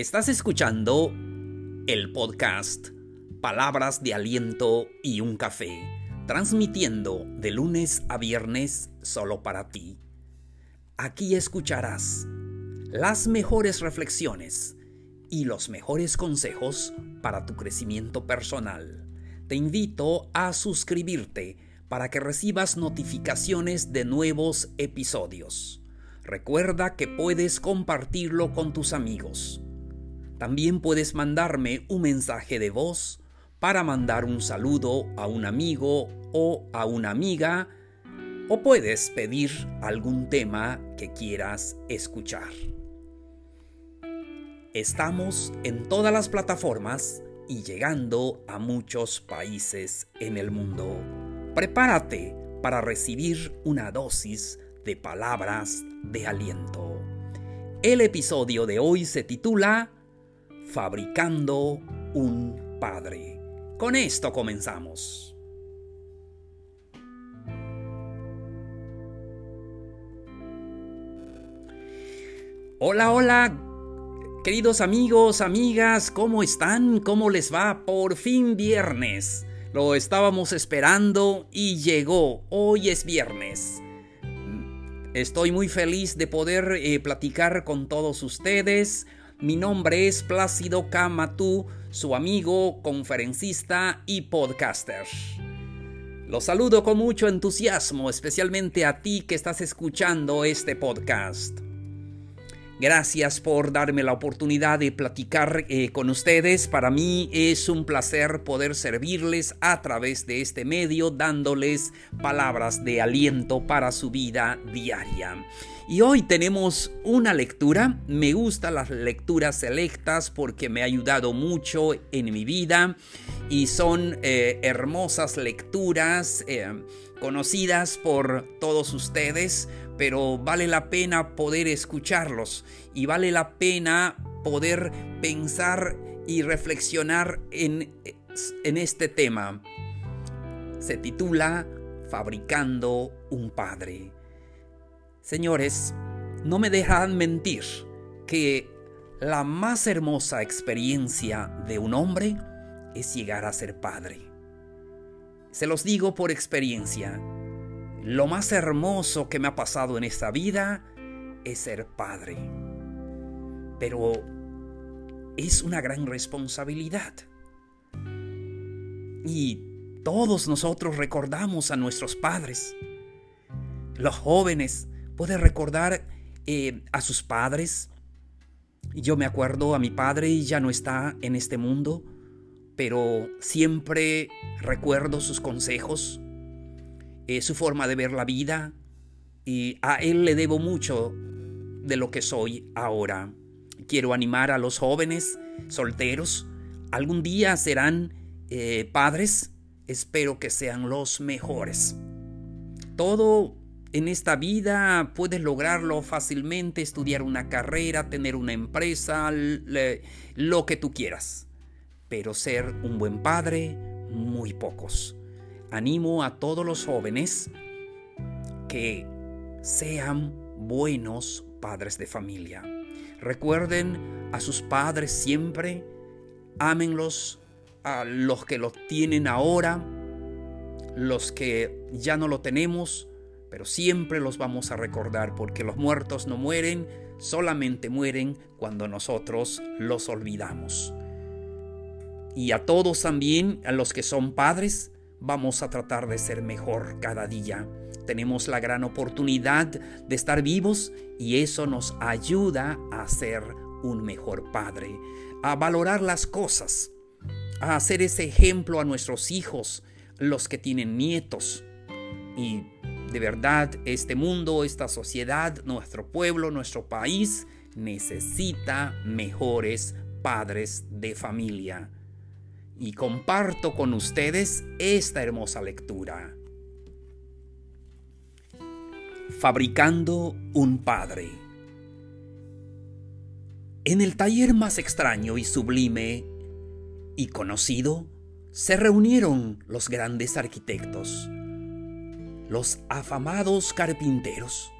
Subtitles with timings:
[0.00, 1.12] Estás escuchando
[1.86, 2.88] el podcast
[3.42, 5.78] Palabras de Aliento y un Café,
[6.26, 9.98] transmitiendo de lunes a viernes solo para ti.
[10.96, 12.26] Aquí escucharás
[12.86, 14.78] las mejores reflexiones
[15.28, 19.06] y los mejores consejos para tu crecimiento personal.
[19.48, 21.58] Te invito a suscribirte
[21.90, 25.82] para que recibas notificaciones de nuevos episodios.
[26.22, 29.60] Recuerda que puedes compartirlo con tus amigos.
[30.40, 33.20] También puedes mandarme un mensaje de voz
[33.58, 37.68] para mandar un saludo a un amigo o a una amiga
[38.48, 39.50] o puedes pedir
[39.82, 42.48] algún tema que quieras escuchar.
[44.72, 50.96] Estamos en todas las plataformas y llegando a muchos países en el mundo.
[51.54, 56.98] Prepárate para recibir una dosis de palabras de aliento.
[57.82, 59.90] El episodio de hoy se titula
[60.70, 61.80] Fabricando
[62.14, 63.40] un Padre.
[63.76, 65.34] Con esto comenzamos.
[72.78, 73.60] Hola, hola,
[74.44, 77.00] queridos amigos, amigas, ¿cómo están?
[77.00, 77.84] ¿Cómo les va?
[77.84, 79.46] Por fin viernes.
[79.72, 82.44] Lo estábamos esperando y llegó.
[82.48, 83.82] Hoy es viernes.
[85.14, 89.08] Estoy muy feliz de poder eh, platicar con todos ustedes.
[89.42, 95.06] Mi nombre es Plácido Camatú, su amigo, conferencista y podcaster.
[96.28, 101.69] Los saludo con mucho entusiasmo, especialmente a ti que estás escuchando este podcast.
[102.80, 106.66] Gracias por darme la oportunidad de platicar eh, con ustedes.
[106.66, 111.92] Para mí es un placer poder servirles a través de este medio, dándoles
[112.22, 115.44] palabras de aliento para su vida diaria.
[115.90, 117.98] Y hoy tenemos una lectura.
[118.06, 122.96] Me gustan las lecturas selectas porque me ha ayudado mucho en mi vida
[123.50, 126.82] y son eh, hermosas lecturas eh,
[127.20, 129.68] conocidas por todos ustedes
[130.00, 134.90] pero vale la pena poder escucharlos y vale la pena poder
[135.20, 135.94] pensar
[136.26, 137.94] y reflexionar en,
[138.64, 139.62] en este tema.
[140.78, 141.66] Se titula
[142.08, 144.10] Fabricando un Padre.
[145.20, 145.94] Señores,
[146.44, 147.64] no me dejan mentir
[148.26, 148.70] que
[149.20, 152.38] la más hermosa experiencia de un hombre
[152.94, 154.18] es llegar a ser padre.
[155.50, 157.20] Se los digo por experiencia.
[158.02, 160.84] Lo más hermoso que me ha pasado en esta vida
[161.44, 162.36] es ser padre.
[163.78, 164.12] Pero
[165.36, 167.14] es una gran responsabilidad.
[169.24, 169.64] Y
[170.02, 172.74] todos nosotros recordamos a nuestros padres.
[173.96, 176.06] Los jóvenes pueden recordar
[176.46, 177.90] eh, a sus padres.
[178.94, 182.02] Yo me acuerdo a mi padre, ya no está en este mundo,
[182.76, 184.28] pero siempre
[184.60, 186.20] recuerdo sus consejos,
[187.30, 188.72] eh, su forma de ver la vida
[189.44, 193.32] y a él le debo mucho de lo que soy ahora.
[193.86, 196.48] Quiero animar a los jóvenes solteros.
[196.90, 198.14] Algún día serán
[198.48, 199.52] eh, padres.
[199.86, 201.94] Espero que sean los mejores.
[202.96, 203.54] Todo
[203.92, 209.30] en esta vida puedes lograrlo fácilmente, estudiar una carrera, tener una empresa,
[210.34, 211.46] lo que tú quieras.
[212.08, 213.78] Pero ser un buen padre,
[214.10, 215.14] muy pocos
[215.70, 217.50] animo a todos los jóvenes
[218.68, 219.06] que
[219.62, 222.62] sean buenos padres de familia.
[223.20, 225.84] Recuerden a sus padres siempre,
[226.58, 227.40] ámenlos
[227.82, 229.84] a los que los tienen ahora,
[230.96, 233.08] los que ya no lo tenemos,
[233.50, 236.86] pero siempre los vamos a recordar porque los muertos no mueren,
[237.18, 240.94] solamente mueren cuando nosotros los olvidamos.
[242.34, 246.98] Y a todos también, a los que son padres, vamos a tratar de ser mejor
[247.00, 247.68] cada día.
[248.06, 253.42] Tenemos la gran oportunidad de estar vivos y eso nos ayuda a ser
[253.82, 254.98] un mejor padre,
[255.42, 256.90] a valorar las cosas,
[257.60, 259.84] a hacer ese ejemplo a nuestros hijos,
[260.18, 261.64] los que tienen nietos.
[262.36, 262.66] Y
[263.12, 267.46] de verdad, este mundo, esta sociedad, nuestro pueblo, nuestro país
[267.76, 271.90] necesita mejores padres de familia
[272.80, 276.34] y comparto con ustedes esta hermosa lectura.
[279.38, 281.28] Fabricando un Padre.
[283.84, 286.24] En el taller más extraño y sublime
[287.16, 288.06] y conocido,
[288.50, 291.28] se reunieron los grandes arquitectos,
[292.48, 294.72] los afamados carpinteros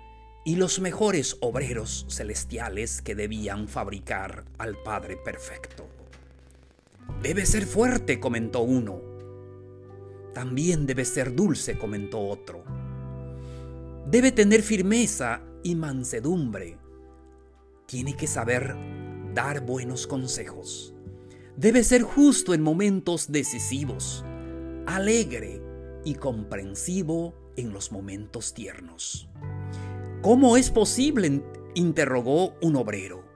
[0.44, 5.99] y los mejores obreros celestiales que debían fabricar al Padre perfecto.
[7.22, 9.02] Debe ser fuerte, comentó uno.
[10.32, 12.64] También debe ser dulce, comentó otro.
[14.10, 16.78] Debe tener firmeza y mansedumbre.
[17.86, 18.74] Tiene que saber
[19.34, 20.94] dar buenos consejos.
[21.56, 24.24] Debe ser justo en momentos decisivos,
[24.86, 25.60] alegre
[26.04, 29.28] y comprensivo en los momentos tiernos.
[30.22, 31.42] ¿Cómo es posible?
[31.74, 33.29] interrogó un obrero.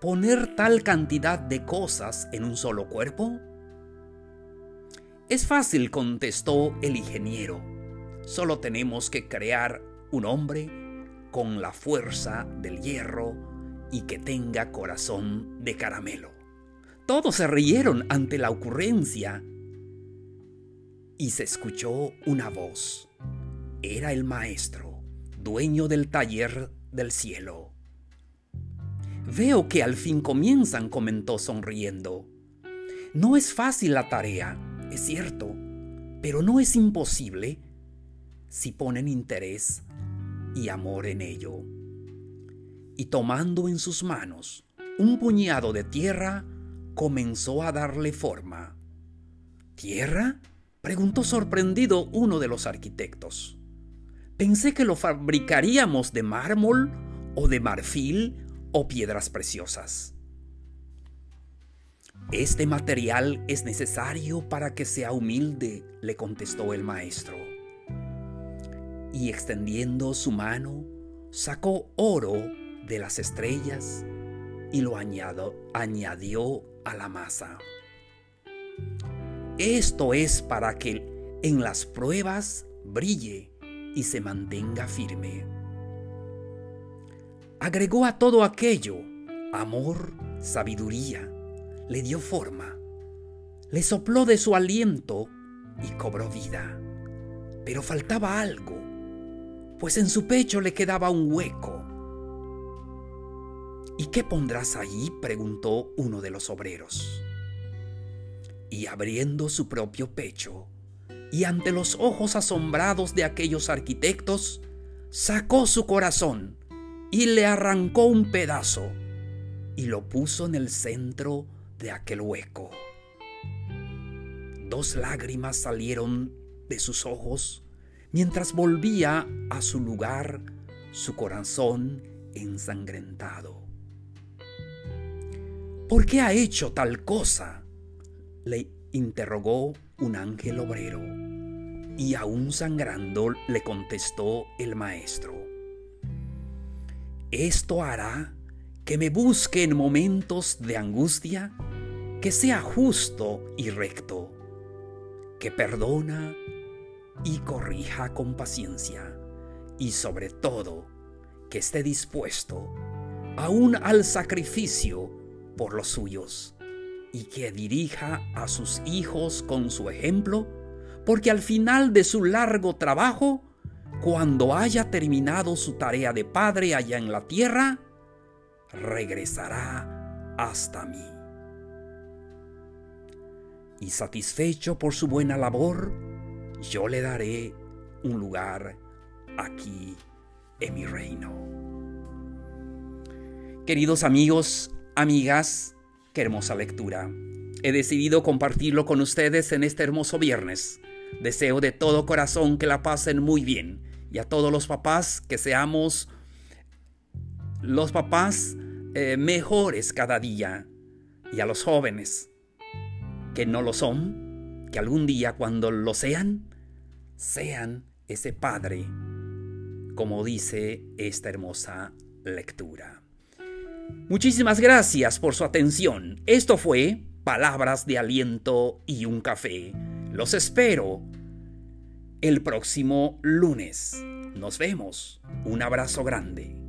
[0.00, 3.38] ¿Poner tal cantidad de cosas en un solo cuerpo?
[5.28, 7.62] Es fácil, contestó el ingeniero.
[8.24, 10.70] Solo tenemos que crear un hombre
[11.30, 13.36] con la fuerza del hierro
[13.92, 16.30] y que tenga corazón de caramelo.
[17.06, 19.44] Todos se rieron ante la ocurrencia
[21.18, 23.10] y se escuchó una voz.
[23.82, 25.02] Era el maestro,
[25.36, 27.74] dueño del taller del cielo.
[29.36, 32.26] Veo que al fin comienzan, comentó sonriendo.
[33.14, 34.58] No es fácil la tarea,
[34.90, 35.54] es cierto,
[36.20, 37.60] pero no es imposible
[38.48, 39.84] si ponen interés
[40.56, 41.62] y amor en ello.
[42.96, 44.64] Y tomando en sus manos
[44.98, 46.44] un puñado de tierra,
[46.94, 48.76] comenzó a darle forma.
[49.76, 50.40] ¿Tierra?
[50.80, 53.58] preguntó sorprendido uno de los arquitectos.
[54.36, 56.90] Pensé que lo fabricaríamos de mármol
[57.36, 60.14] o de marfil o piedras preciosas.
[62.32, 67.34] Este material es necesario para que sea humilde, le contestó el maestro.
[69.12, 70.84] Y extendiendo su mano,
[71.30, 72.34] sacó oro
[72.86, 74.04] de las estrellas
[74.72, 77.58] y lo añadió a la masa.
[79.58, 81.04] Esto es para que
[81.42, 83.50] en las pruebas brille
[83.94, 85.59] y se mantenga firme.
[87.62, 88.96] Agregó a todo aquello
[89.52, 91.30] amor, sabiduría,
[91.90, 92.78] le dio forma,
[93.70, 95.28] le sopló de su aliento
[95.82, 96.80] y cobró vida.
[97.66, 98.78] Pero faltaba algo,
[99.78, 101.84] pues en su pecho le quedaba un hueco.
[103.98, 105.12] ¿Y qué pondrás allí?
[105.20, 107.22] preguntó uno de los obreros.
[108.70, 110.66] Y abriendo su propio pecho,
[111.30, 114.62] y ante los ojos asombrados de aquellos arquitectos,
[115.10, 116.59] sacó su corazón
[117.10, 118.92] y le arrancó un pedazo
[119.76, 121.46] y lo puso en el centro
[121.78, 122.70] de aquel hueco.
[124.68, 126.32] Dos lágrimas salieron
[126.68, 127.64] de sus ojos
[128.12, 130.40] mientras volvía a su lugar
[130.92, 132.02] su corazón
[132.34, 133.60] ensangrentado.
[135.88, 137.64] ¿Por qué ha hecho tal cosa?
[138.44, 141.00] le interrogó un ángel obrero.
[141.98, 145.39] Y aún sangrando le contestó el maestro
[147.30, 148.34] esto hará
[148.84, 151.52] que me busque en momentos de angustia,
[152.20, 154.32] que sea justo y recto,
[155.38, 156.34] que perdona
[157.24, 159.16] y corrija con paciencia,
[159.78, 160.86] y sobre todo,
[161.50, 162.74] que esté dispuesto
[163.36, 165.10] aún al sacrificio
[165.56, 166.56] por los suyos,
[167.12, 170.48] y que dirija a sus hijos con su ejemplo,
[171.06, 173.42] porque al final de su largo trabajo,
[174.00, 177.78] cuando haya terminado su tarea de padre allá en la tierra,
[178.72, 181.04] regresará hasta mí.
[183.80, 185.92] Y satisfecho por su buena labor,
[186.60, 187.54] yo le daré
[188.02, 188.76] un lugar
[189.36, 189.96] aquí
[190.60, 191.32] en mi reino.
[193.66, 195.76] Queridos amigos, amigas,
[196.12, 197.10] qué hermosa lectura.
[197.62, 200.79] He decidido compartirlo con ustedes en este hermoso viernes.
[201.20, 205.38] Deseo de todo corazón que la pasen muy bien y a todos los papás que
[205.38, 206.08] seamos
[207.62, 208.56] los papás
[208.94, 210.66] eh, mejores cada día
[211.32, 212.30] y a los jóvenes
[213.34, 216.48] que no lo son, que algún día cuando lo sean,
[217.16, 218.86] sean ese padre,
[219.94, 221.92] como dice esta hermosa
[222.24, 223.02] lectura.
[224.08, 226.20] Muchísimas gracias por su atención.
[226.26, 229.72] Esto fue Palabras de Aliento y un Café.
[230.12, 231.00] Los espero
[232.20, 234.02] el próximo lunes.
[234.34, 235.20] Nos vemos.
[235.44, 236.59] Un abrazo grande.